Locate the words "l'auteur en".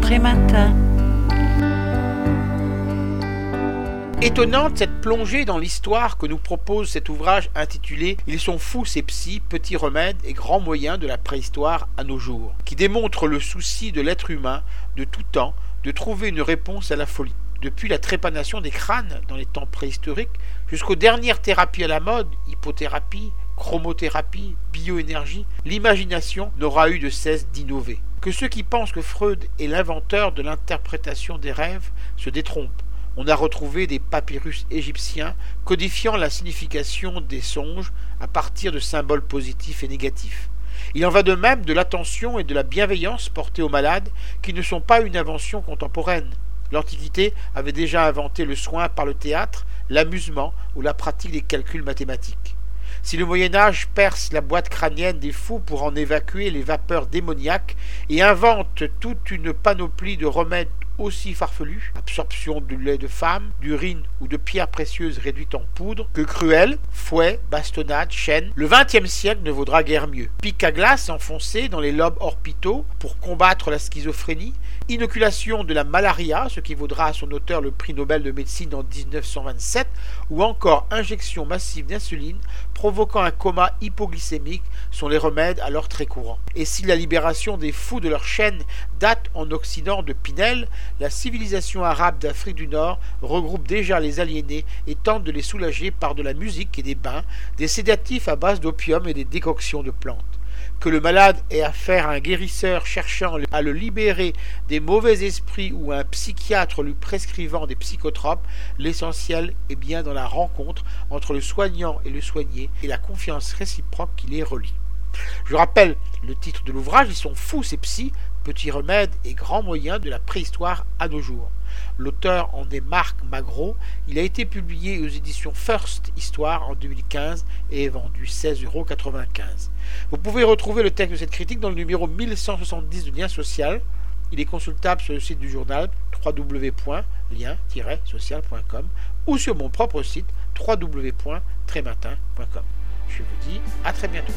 121.98-122.68